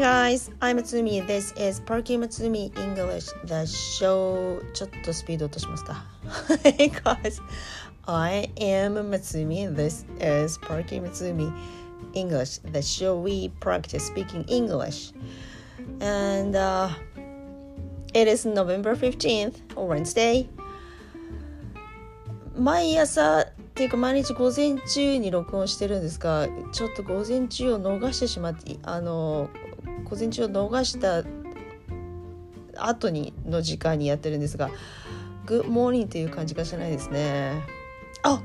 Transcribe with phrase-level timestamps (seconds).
[0.00, 1.26] Hey guys, I'm Tsumi.
[1.26, 4.62] This is Parky Matsumi English, the show.
[4.72, 6.06] ちょっとスピード落としますか。
[6.64, 7.42] hey guys,
[8.06, 9.70] I am Matsumi.
[9.74, 11.52] This is Parky Matsumi
[12.14, 15.12] English, the show we practice speaking English.
[16.00, 16.88] And uh,
[18.14, 20.48] it is November 15th, Wednesday.
[22.56, 29.48] 毎朝っていうか毎日午前中に録音してるんですがちょっと午前中を逃してしまってあの
[30.04, 31.24] 午前中を逃した
[32.76, 34.70] 後にの時間にやってるんですが
[35.46, 37.62] Good morning という感じがしないですね
[38.22, 38.42] あ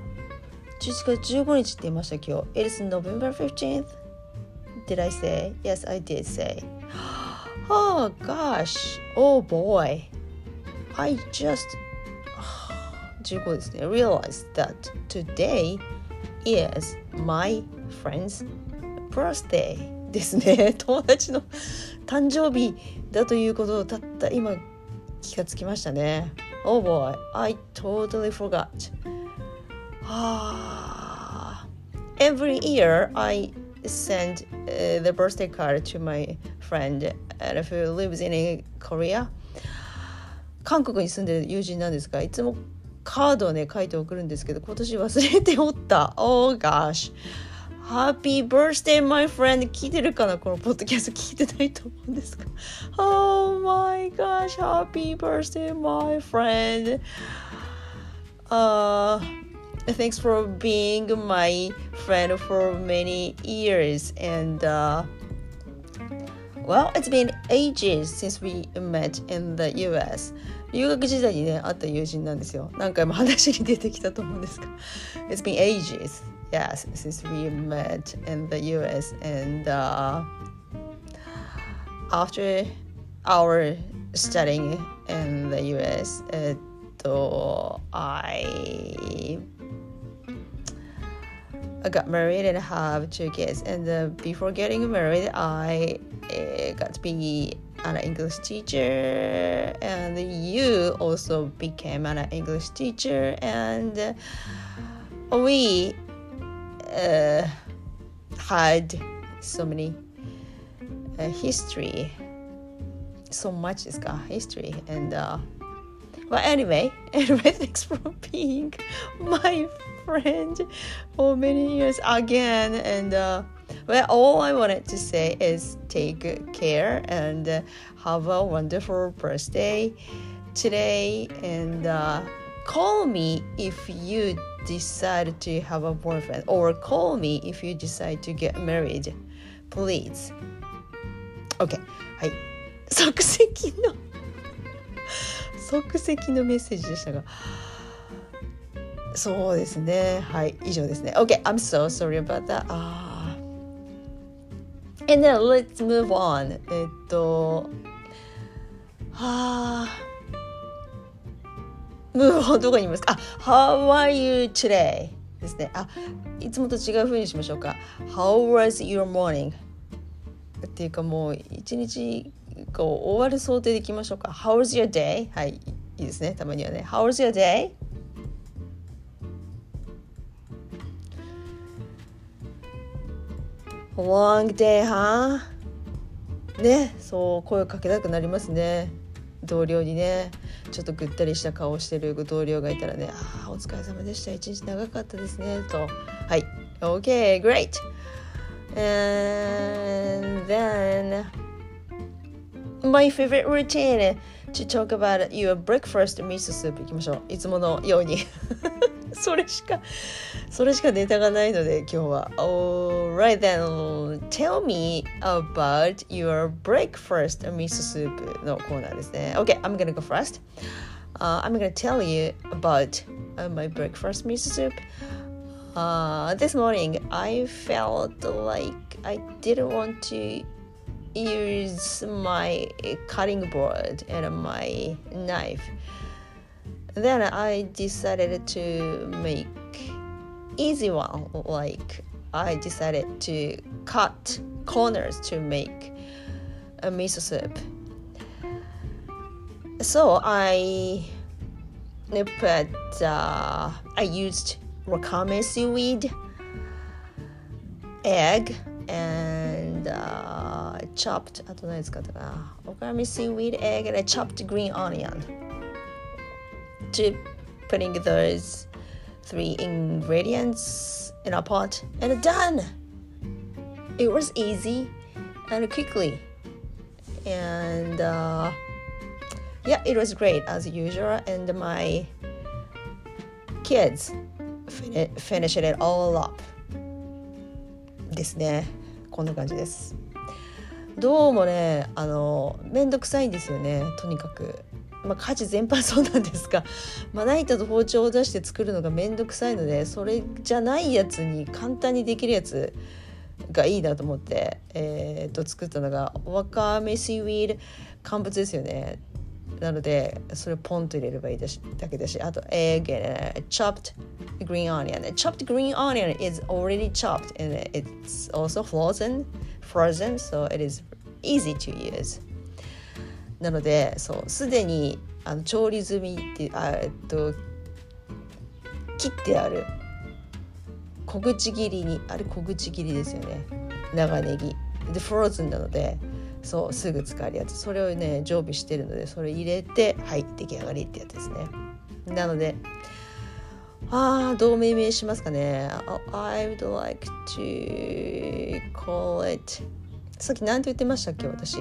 [0.81, 3.85] 11月15日って言いました今日 It is November 15th
[4.87, 5.53] Did I say?
[5.63, 6.63] Yes, I did say
[7.69, 10.03] Oh gosh Oh boy
[10.97, 11.65] I just
[13.23, 14.75] 15ですね realized that
[15.09, 15.79] today
[16.45, 17.63] is my
[18.03, 18.45] friend's
[19.09, 21.43] birthday ですね友達の
[22.05, 22.73] 誕生日
[23.11, 24.55] だということをたった今
[25.21, 26.31] 気がつきましたね
[26.65, 28.67] Oh boy I totally forgot
[30.03, 31.67] ah
[32.19, 33.51] every year I
[33.83, 34.45] send
[35.03, 39.27] the birthday card to my friend who lives in Korea
[40.63, 42.55] 韓国に住んでる友人なんですがいつも
[43.03, 47.11] カードをね書いて送るんですけど今年忘れておった Oh gosh
[47.90, 52.44] Happy birthday my friend 聞いてるかなこのポッドキャスト聞いてないと思うんですが
[52.98, 57.00] Oh my gosh Happy birthday my friend
[58.48, 59.18] uh
[59.86, 61.72] thanks for being my
[62.06, 65.04] friend for many years and uh
[66.64, 70.32] well it's been ages since we met in the US
[70.72, 74.66] 留学時代にね会った友人なんですよ何回も話に出てきたと思うんですが
[75.28, 80.23] It's been ages yes, since we met in the US and uh,
[82.11, 82.65] after
[83.25, 83.75] our
[84.13, 86.55] studying in the US, uh,
[87.03, 89.39] so I
[91.83, 93.61] I got married and have two kids.
[93.61, 95.99] And uh, before getting married, I
[96.33, 104.15] uh, got to be an English teacher, and you also became an English teacher, and
[105.29, 105.93] we
[106.95, 107.47] uh,
[108.37, 108.99] had
[109.41, 109.93] so many
[111.19, 112.11] uh, history,
[113.29, 115.37] so much is got history, and uh,
[116.29, 117.97] well, anyway, anyway, thanks for
[118.31, 118.73] being
[119.19, 119.67] my
[120.05, 120.59] friend
[121.15, 123.13] for many years again, and.
[123.13, 123.43] Uh,
[123.87, 127.61] well, all I wanted to say is take good care and uh,
[128.03, 129.93] have a wonderful birthday
[130.55, 131.27] today.
[131.43, 132.23] And uh,
[132.65, 138.22] call me if you decide to have a boyfriend, or call me if you decide
[138.22, 139.14] to get married.
[139.70, 140.32] Please.
[141.58, 141.78] Okay.
[142.18, 142.32] はい。
[142.90, 143.94] 即席の
[145.58, 147.22] 即席のメッセージでしたが。
[149.14, 150.20] そうですね。
[150.20, 150.56] はい。
[150.64, 151.12] 以上ですね。
[151.16, 151.42] Okay.
[151.42, 152.64] I'm so sorry about that.
[152.68, 153.36] あ
[155.08, 156.60] And then let's move on.
[156.70, 157.68] えっと、
[159.12, 159.88] はあ、
[162.15, 165.09] move on どこにいますか、How are you today?
[165.41, 165.69] ですね。
[165.73, 165.87] あ、
[166.39, 167.75] いつもと違う風にしましょうか。
[168.09, 169.51] How was your morning?
[170.65, 172.31] っていうかもう一日
[172.73, 174.31] こう終わる想定でいきましょうか。
[174.31, 175.29] How was your day?
[175.33, 175.59] はい、
[175.97, 176.33] いいですね。
[176.37, 176.83] たまにはね。
[176.87, 177.71] How was your day?
[183.97, 185.39] long day, huh?
[186.61, 188.89] ね、そう声をかけたくなりますね。
[189.43, 190.31] 同僚にね、
[190.71, 194.31] ちょっとぐったりした顔をしてる同僚がいたらね、ああ、お疲れ様でした。
[194.31, 195.59] 一日長かったですね。
[195.69, 195.77] と。
[195.77, 196.45] はい。
[196.81, 197.71] OK, great.
[198.77, 201.25] And then,
[202.83, 204.17] my favorite routine
[204.53, 207.21] to talk about your breakfast miso soup いきましょう。
[207.29, 208.17] いつものように。
[209.13, 209.79] それしか
[210.49, 213.65] それしかネタがないので今日は Alright then
[214.30, 221.70] tell me about your breakfast miso soup のコーナーですね Okay I'm gonna go first、uh, I'm gonna
[221.70, 224.72] tell you about、uh, my breakfast miso soup
[225.76, 230.44] uh, this morning I felt like I didn't want to
[231.14, 232.68] use my
[233.08, 235.62] cutting board and my knife
[236.94, 239.46] then I decided to make
[240.56, 242.04] easy one like
[242.35, 245.91] I decided to cut corners to make
[246.83, 247.57] a miso soup.
[249.81, 251.05] So I
[252.39, 256.11] put uh, I used wakame seaweed,
[258.03, 258.55] egg,
[258.87, 262.33] and uh, chopped I don't know it's got uh,
[262.67, 265.23] wakame seaweed, egg, and I chopped green onion.
[266.93, 267.17] To
[267.67, 268.67] putting those
[269.24, 272.60] three ingredients in a pot and done
[273.98, 274.88] it was easy
[275.50, 276.18] and quickly
[277.26, 278.50] and uh,
[279.66, 282.06] yeah it was great as usual and my
[283.62, 284.12] kids
[284.68, 286.40] fin- finished it all up
[288.10, 288.66] ですね
[289.10, 289.94] こんな感じです
[290.98, 294.58] どうもねあの面倒くさいんですよねとにかく
[295.05, 296.63] まあ、家事全般そうなんですが
[297.13, 302.73] まな板と包丁を出して作るのが面倒くさいのでそれじゃないやつに簡単にできるやつ
[303.51, 307.59] がいいなと思って、えー、と作ったのがわかめシーウィード
[308.03, 308.99] 乾物ですよね。
[309.59, 313.93] なのでそれをポンと入れればいいだしだけだしあと egg and chopped
[314.43, 319.23] green onion chopped green onion is already chopped and it's also frozen
[319.61, 320.83] frozen so it is
[321.23, 322.19] easy to use.
[323.39, 327.33] なのでそうすでにあの調理済みってあえっと
[328.97, 329.65] 切ってある
[331.05, 333.45] 小口切りにあれ小口切りですよね。
[333.93, 334.55] 長ネギ。
[334.93, 335.97] でフローズンなので
[336.43, 337.57] そうすぐ使えるやつ。
[337.57, 342.15] それをね常備してるのでそれ入れてはい出来上がりってやつですね。
[342.15, 342.55] なので
[343.91, 345.69] ああどう命名しますかね。
[346.11, 349.63] I would like to call it
[350.17, 351.57] さっき何て言ってましたっけ私。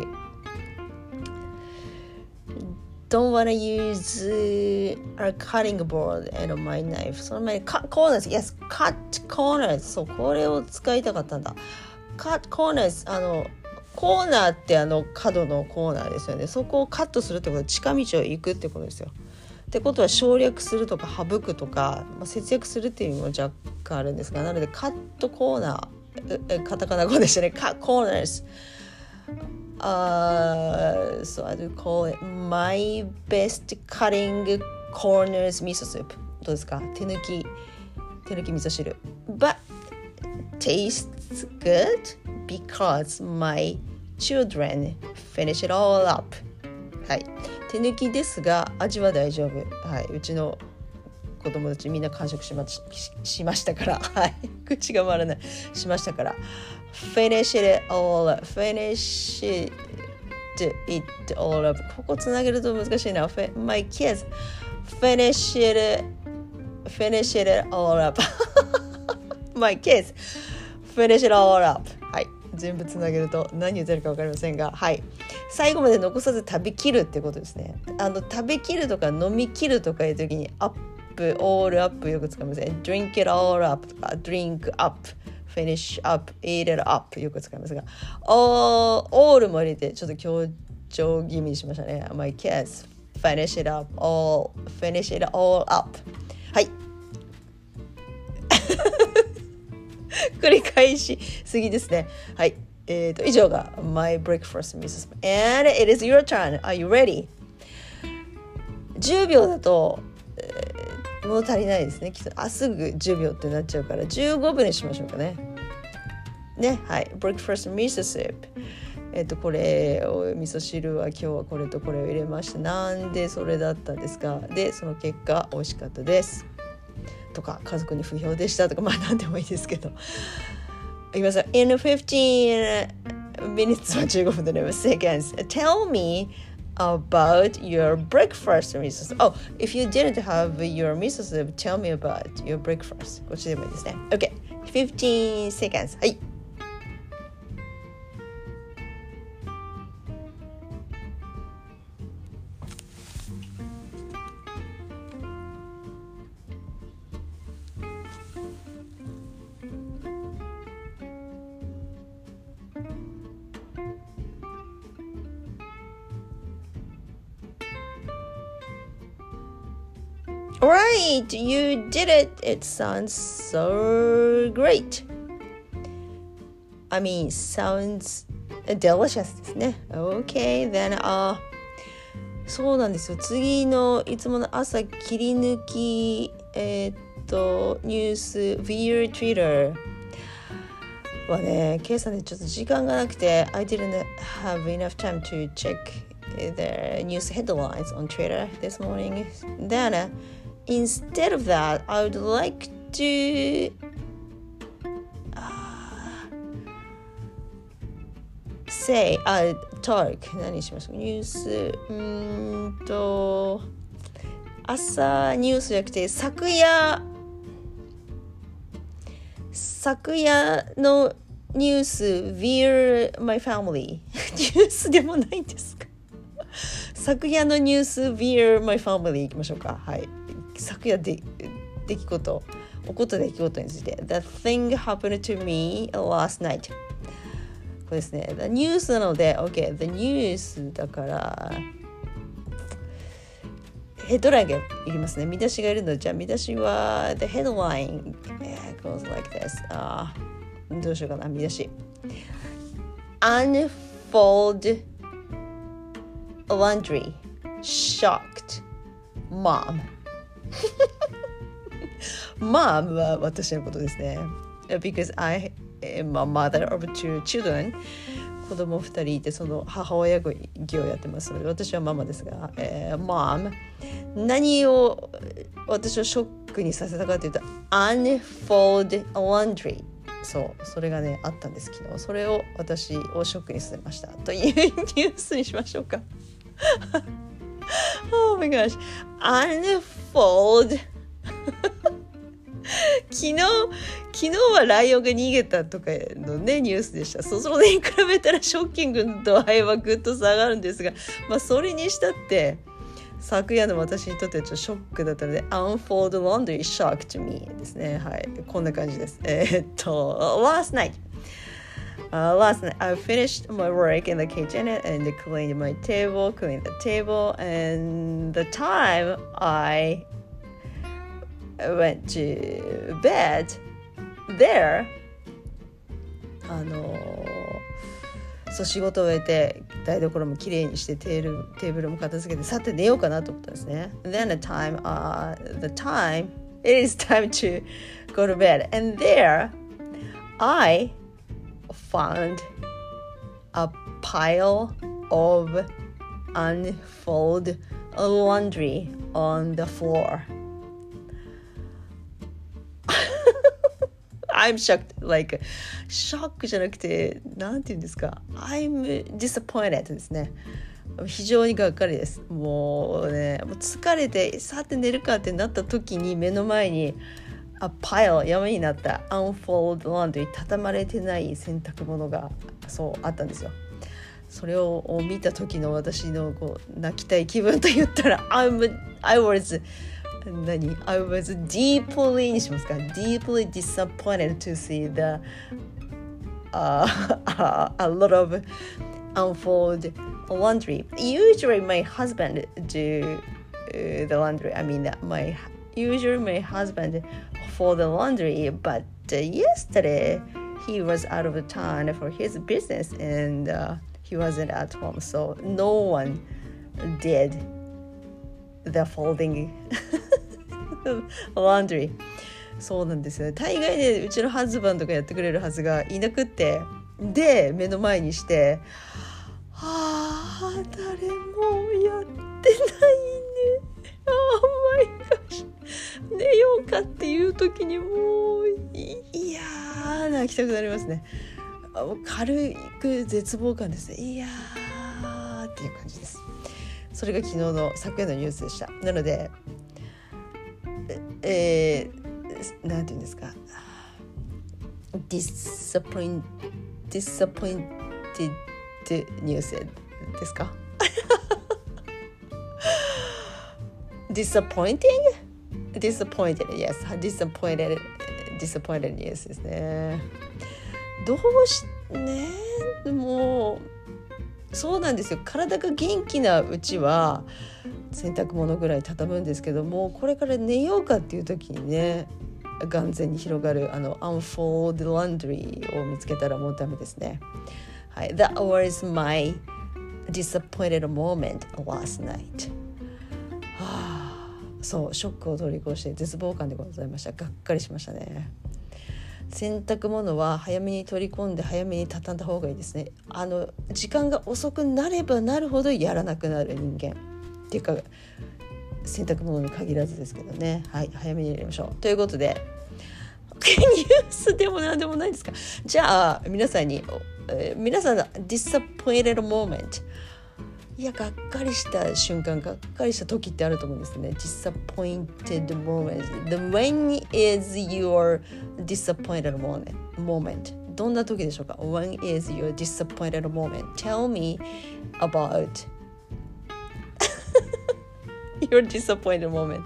[3.08, 4.26] Don't want to use
[5.18, 7.14] a cutting board and my knife.
[7.14, 8.28] その前に cut corners.
[8.30, 8.94] Yes cut
[9.28, 9.80] corners.
[9.80, 11.54] そうこれを使いたかったんだ。
[12.16, 13.10] cut corners.
[13.10, 13.46] あの
[13.96, 16.46] コーナーってあの角のコーナーですよね。
[16.46, 19.08] そこをカットするってことは近道を行くってことですよ。
[19.66, 27.50] ってことは省略するとか省くとか、まあ、節約するっていう意味も若干あるんですがなのでカットコーナーカタカナ語でしたね。
[27.50, 28.44] カットコーナーズ
[29.84, 34.58] Uh, so I do call it my best cutting
[34.94, 37.44] corners miso soup どうですか手抜き
[38.26, 38.96] 手抜き味噌汁
[39.28, 39.56] But
[40.58, 42.16] tastes good
[42.46, 43.78] because my
[44.19, 44.96] children
[45.34, 46.34] finish it all up
[47.06, 47.25] はい
[47.70, 50.56] 手抜きですが味は大丈夫はいうちの
[51.42, 52.64] 子供たちみんな完食しま
[53.22, 54.34] しましたからはい
[54.64, 55.38] 口が回らない
[55.75, 56.34] しましたから
[56.94, 59.73] finish it all finish it
[60.87, 61.05] it
[61.37, 64.25] all up ここつなげると難しいな my kids
[65.00, 66.05] finish it
[66.88, 68.20] finish it all up
[69.55, 70.14] my kids
[70.94, 71.82] finish it all up
[72.12, 75.02] はい全部つなげると何言ってるか分かりませんがはい
[75.50, 80.73] 最後まで残さず食べきるってことですねあの食べきるとか飲みきるとかいう時にアッ
[81.17, 84.99] プオールアップよく使いますね drink it all up とか drink up
[85.54, 87.84] finish up, eat it up よく使いますが
[88.26, 90.48] all, all も入れてちょっと強
[90.88, 92.86] 調気味にしましたね My kids
[93.20, 95.98] finish it up all finish it all up
[96.52, 96.68] はい
[100.40, 102.54] 繰り返しすぎですねはい
[102.86, 105.08] えーと以上が My breakfast Mrs.
[105.22, 107.26] And it is your turn Are you ready?
[108.98, 110.00] 10秒だと、
[110.36, 110.73] えー
[111.26, 112.12] 物足りないですね。
[112.12, 115.36] きっとあすぐ10秒ってなっちゃうから15分にしましょうかね。
[116.56, 117.10] ねはい。
[117.19, 118.34] Breakfast miso soup
[119.12, 124.40] えっとこれを味噌汁は今日はこれとこれを入れましたなんでそれだったんですか。
[124.54, 126.46] でその結果美味しかったです。
[127.32, 129.90] とか家族に不評でしたとか まあ何でもいいですけど。
[131.12, 132.88] いきます in 15
[133.54, 135.36] minutes は15分でね seconds.
[135.46, 136.28] Tell me
[136.78, 139.18] about your breakfast miso soup.
[139.19, 143.23] Oh, if you didn't have your miso soup, tell me about your breakfast.
[143.28, 143.95] こっちでもいいですね。
[144.11, 145.99] OK。15 seconds.
[145.99, 146.32] はい。
[170.61, 172.31] Right, you did it.
[172.44, 175.04] It sounds so great.
[176.92, 178.25] I mean, sounds
[178.68, 179.75] delicious ですね。
[179.89, 181.37] Okay, then, uh,
[182.45, 183.18] そうなんですよ。
[183.18, 186.95] 次のいつもの朝切り抜き、えー、っ
[187.28, 189.73] と、ニュース、via Twitter
[191.30, 194.04] はね、今朝ね、ちょっと時間がなくて、I didn't
[194.44, 195.78] have enough time to check
[196.37, 199.28] the news headlines on Twitter this morning.
[199.59, 200.09] Then, uh,
[200.66, 203.70] instead of that, I would like to.
[208.66, 210.18] Say あ talk.
[210.40, 210.96] 何しましょう？
[210.96, 213.60] ニュースうーんと
[214.66, 217.02] 朝ニュースじゃなくて昨夜
[219.52, 221.14] 昨夜の
[221.54, 222.04] ニュース
[222.36, 225.86] via my family ニュースでもないんですか？
[226.94, 229.78] 昨夜のニュース via my family いきましょうか。
[229.82, 230.08] はい。
[230.56, 231.23] 昨夜で
[231.87, 232.43] 出来事
[232.87, 236.70] 起こった出来事について The thing happened to me last night
[237.87, 241.53] これですね The ニュースなので OK The news だから
[244.06, 248.15] ヘッドラインがいりますね見出しがいるのでじゃあ見出しは The headline
[248.82, 250.13] goes like this あ
[250.82, 251.70] どうしようかな見出し
[253.20, 254.84] Unfold
[256.49, 257.15] laundry
[257.63, 258.63] shocked
[259.31, 259.94] mom
[262.39, 264.19] mom は私のことですね。
[264.69, 267.73] Because I am a mother of two children.
[268.49, 271.32] 子供2人いてその母親業をやってます。
[271.32, 273.53] ので私はママですが、えー、mom
[274.15, 275.11] 何を
[275.67, 279.82] 私をショックにさせたかというと unfold laundry
[280.23, 281.99] そうそれがねあったんです昨日。
[281.99, 284.08] それを私をショックにさせました。
[284.08, 286.01] というニュースにしましょうか。
[288.13, 288.77] Oh my gosh.
[289.20, 290.79] Unfold.
[293.11, 293.37] 昨日
[294.13, 297.23] 昨日はライオンが逃げたとかのねニュースでした。
[297.23, 300.93] そそれに比べたらショッキングの度合いはぐっと下がるんですが
[301.29, 302.58] まあそれにしたって
[303.20, 307.99] 昨夜の私にとってはちょっとショックだったので Unfold Laundry Shock to me ですね。
[307.99, 308.29] はい。
[308.46, 309.19] こんな感じです。
[309.25, 310.93] えー、っと Last night
[312.14, 316.62] Uh, last night I finished my work in the kitchen and cleaned my table, cleaned
[316.62, 320.06] the table, and the time I
[321.58, 323.52] went to bed
[324.38, 324.86] there
[326.48, 326.96] あの
[328.52, 336.28] そう仕事を終えて台所もきれいにしてテールテーブルも片付けてさて寝ようかなと思ったんですね Then the time、uh, the time
[336.62, 337.60] it is time to
[338.14, 339.50] go to bed and there
[340.38, 340.92] I
[341.94, 342.43] found
[343.55, 343.70] a
[344.03, 344.74] pile
[345.13, 345.65] of
[346.34, 347.56] unfold
[347.96, 350.27] laundry on the floor
[354.34, 355.41] I'm shocked like
[355.86, 360.32] ショックじゃなくてなんて言うんですか I'm disappointed ですね
[361.06, 366.96] 非常にがっかりですもうねもう疲れてさて寝るかってなった時に目の前に
[367.64, 372.30] あパイル山になった unfold laundry 畳まれてない洗濯物が
[372.68, 373.50] そうあったんですよ
[374.28, 379.62] それを見た時の私のこう泣きたい気分と言ったら I'm, I was
[380.26, 385.20] 何 I was deeply にしますか deeply disappointed to see the
[386.52, 386.86] uh,
[387.78, 388.42] a lot of
[389.14, 389.92] unfold
[390.28, 393.20] laundry usually my husband do
[393.72, 395.36] uh, the laundry I mean my
[395.76, 397.02] usually my husband
[397.56, 400.20] for the laundry but yesterday
[400.67, 405.37] he was out of town for his business and uh, he wasn't at home so
[405.43, 406.20] no one
[407.01, 407.32] did
[408.65, 409.53] the folding
[411.37, 411.91] laundry
[412.58, 416.61] そうなんですよ大概ねうちのハズバンドがやってくれるはずがいなくって
[417.01, 418.61] で目の前にして
[419.51, 422.05] はあ誰もやっ
[422.43, 423.13] てない
[426.24, 429.43] 寝ようかっていう時にもういや
[430.10, 431.04] 泣きたくなりますね。
[432.06, 433.96] 軽く絶望感ですね。
[433.96, 436.19] いやーっていう感じです。
[436.94, 438.70] それが昨日の昨夜のニュースでした。
[438.82, 439.31] なので
[441.22, 443.34] えー、なんて言うんですか。
[445.08, 446.22] Disappoint
[446.88, 448.31] disappointed
[449.22, 449.66] ニュースで
[450.26, 450.52] すか。
[454.10, 455.23] Disappointing?
[455.84, 457.79] Disappointed yes disappointed
[458.41, 460.00] disappointed ニュースですね
[461.06, 462.29] どうしね
[462.91, 463.60] も
[464.53, 467.24] うそうなんですよ体が元気なうちは
[467.93, 472.06] 洗濯物ぐらい畳むんですけどもこれから寝ようかっていう時にね
[472.67, 477.20] 眼前に広がるあの unfold laundry を見つけたらもうダメですね。
[477.91, 479.34] はい、That was my
[480.10, 482.54] disappointed moment last night.
[484.64, 487.12] そうショックを通り越して絶望感でございました。
[487.12, 488.30] がっかりしましたね。
[489.30, 492.92] 洗濯物は早めに取り込んで早めに畳んだ方がいいですね。
[493.08, 496.92] あの時間が遅くなればなるほどやらなくなる人間。
[497.46, 497.76] っていうか
[498.84, 500.62] 洗濯物に限らずですけどね。
[500.70, 501.74] はい早めにやりましょう。
[501.80, 502.40] ということで
[503.34, 505.32] ニュースでもなんでもないですか。
[505.64, 506.82] じゃあ皆さんに、
[507.28, 509.82] えー、皆さんの disappointed moment
[510.76, 518.20] いやがっかりした瞬間がっかりした時ってあると思うんですね disappointed moment the when is your
[518.64, 524.38] disappointed moment moment どんな時でしょうか when is your disappointed moment tell me
[525.00, 525.48] about
[528.40, 529.62] your disappointed moment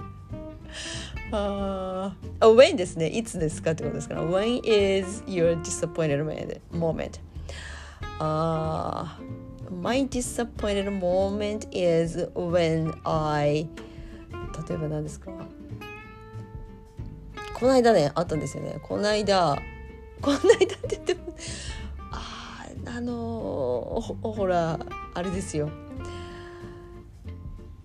[1.31, 3.09] ああ、when ですね。
[3.09, 4.23] いつですかってことですから。
[4.23, 6.25] When is your disappointed
[6.73, 7.21] moment?
[8.19, 9.21] ああ、
[9.71, 13.69] My disappointed moment is when I
[14.69, 15.31] 例えば何ですか？
[17.55, 18.79] この間ね、あったんですよね。
[18.83, 19.57] この間、
[20.23, 21.21] この間って言っても、
[22.13, 23.13] ああ、あの
[24.01, 24.79] ほほら、
[25.15, 25.69] あれですよ。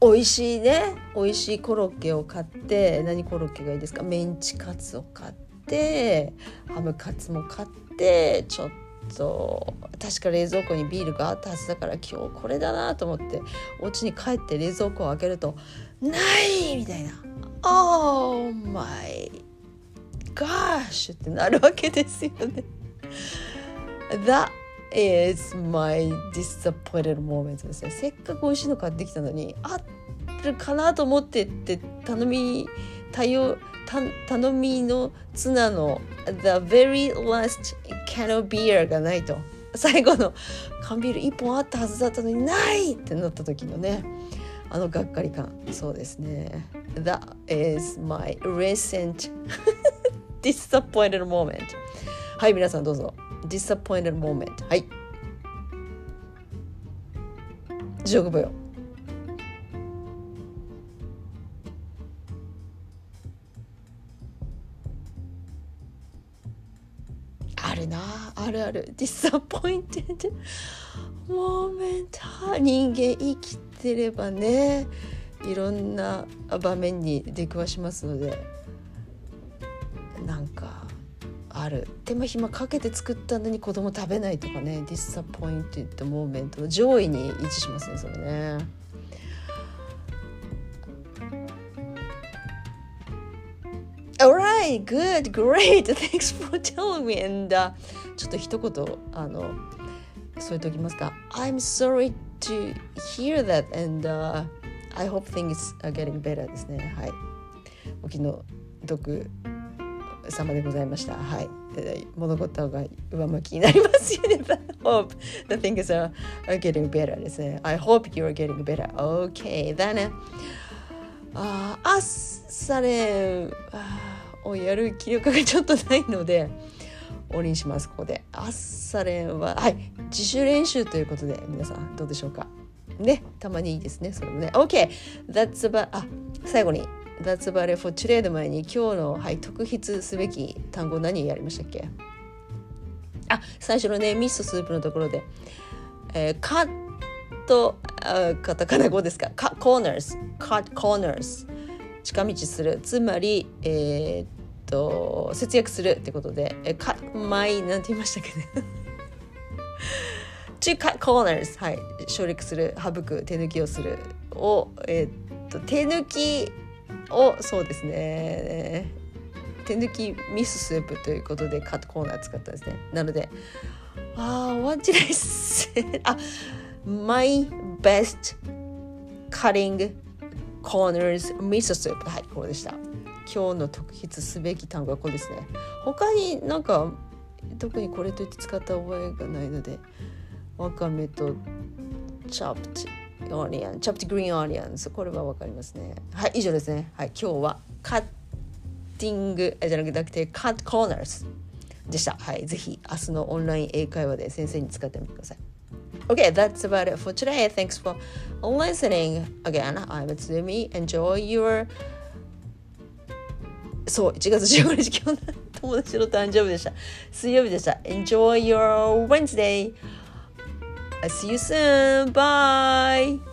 [0.02, 0.82] 美味しいね
[1.16, 4.04] 美味しいコロッケを買って何コロッケがいいですか？
[4.04, 5.34] メンチカツを買っ
[5.66, 6.34] て
[6.68, 8.72] ハムカツも買ってちょっ
[9.04, 13.42] と確か冷蔵庫にビールがあったはずだから今日これだなと思って
[13.80, 15.56] お家に帰って冷蔵庫を開けると
[16.02, 17.12] ないみたいな
[17.64, 19.32] 「Oh my
[20.36, 22.64] gosh」ってなるわけですよね。
[24.26, 24.50] That
[24.96, 27.90] is my disappointed moment ですね。
[27.90, 29.80] せっかく美味しいの買ってきたのに、あ
[30.44, 32.68] るかなと思ってって頼み、
[33.12, 36.32] 頼、頼みのツナの the
[36.66, 37.76] very last
[38.08, 39.38] can of beer がないと。
[39.76, 40.34] 最後の
[40.84, 44.04] 缶ビール1本あったはずだったのにないってなった時のね。
[44.70, 45.52] あのがっかり感。
[45.72, 46.68] そうですね。
[46.96, 49.32] That is my recent
[50.42, 51.64] disappointed moment.
[52.38, 53.14] はい、皆さんどうぞ。
[53.48, 54.86] disappointed moment はい
[58.06, 58.63] 15秒
[68.54, 70.32] るある disappointed
[71.28, 74.88] moment 人間生きてればね
[75.46, 76.26] いろんな
[76.62, 78.42] 場面に出くわしますので
[80.26, 80.84] なんか
[81.50, 88.84] ある手間暇かけて作ったのに子供食べないとかねディサポイント d moment の上位に位置しますねそれね。
[94.20, 95.88] Alright, good, great.
[95.88, 97.20] Thanks for telling me.
[97.20, 97.72] And、uh,
[98.16, 99.52] ちょっと一言あの
[100.40, 101.14] 添えておきますか。
[101.32, 102.76] I'm sorry to
[103.16, 104.46] hear that and、uh,
[104.96, 106.94] I hope things are getting better ですね。
[106.98, 107.12] はい。
[108.02, 108.44] お気の
[108.86, 109.30] 毒
[110.30, 111.16] 様でございました。
[111.16, 111.50] はい。
[112.16, 114.42] 物事が上向きになりますよね。
[114.84, 115.16] hope
[115.50, 116.12] the things are,
[116.60, 117.60] getting better ですね。
[117.64, 118.88] I hope you are getting better.
[118.94, 119.76] Okay.
[121.36, 123.50] ああっされ
[124.44, 126.50] をやる気力がちょっとないので、
[127.34, 128.24] 終わりにします、ここで。
[128.32, 129.92] あっされは、はい。
[130.12, 132.48] 自主練習ということで、皆さんどうでしょうか？
[133.00, 134.52] ね、たまにいいですね、それもね。
[134.54, 134.90] OK!
[135.30, 136.06] That's about, あ、
[136.46, 136.88] 最後に。
[137.22, 141.88] That's about it for today の前に今日の、はい、特筆すべき単語何やりましたっけ？
[143.30, 145.24] あ最初のねミストスープのところで、
[146.16, 146.70] えー、カッ
[147.48, 149.32] トあカタカナ語ですか？
[149.36, 151.48] カコーナーズカットコーナーズ
[152.04, 154.28] 近道するつまりえー、っ
[154.74, 156.56] と節約するってことで。
[156.64, 158.68] えカマイなんて言いましたっけね。
[160.60, 161.80] to cut corners はい。
[162.08, 162.76] 省略する。
[162.82, 164.00] 省く手抜きをする。
[164.32, 166.52] をえー、っと手抜き
[167.12, 168.90] をそうですね。
[169.66, 172.76] 手抜きミススープということでカットコーナー使ったんですね。
[172.92, 173.30] なので
[174.16, 176.18] ああ what did I say あ
[176.84, 177.48] my
[177.82, 178.36] best
[179.30, 179.94] cutting
[180.64, 182.10] corners ミススープ。
[182.10, 182.93] はいこれでした。
[183.32, 185.48] 今日の特筆すべき単語はこれですね
[185.84, 186.92] 他になんか
[187.60, 189.80] 特にこれといって使った覚えがないので
[190.58, 191.36] わかめと
[192.30, 194.90] チャップオニオン、チョップグリーンオニオンズ。
[194.90, 195.96] これはわかりますね。
[196.14, 196.92] はい、以上ですね。
[196.96, 198.04] はい、今日はカッ
[198.98, 201.26] ティングじゃなくてカットコーナーズ
[201.90, 202.16] でした。
[202.20, 205.38] はい、ぜひ明日のオンライン英会話で先生に使ってみてください。
[206.10, 207.48] Okay, that's about it for today.
[207.50, 207.96] Thanks for
[208.42, 209.26] listening.
[209.44, 210.70] Again, I'm Tsumi.
[210.72, 211.68] Enjoy your
[213.88, 216.74] そう、1月15日今日の友達の誕生日でした。
[217.12, 217.80] 水曜日でした。
[217.84, 219.74] Enjoy your Wednesday!
[221.02, 222.14] I see you soon.
[222.14, 223.33] Bye.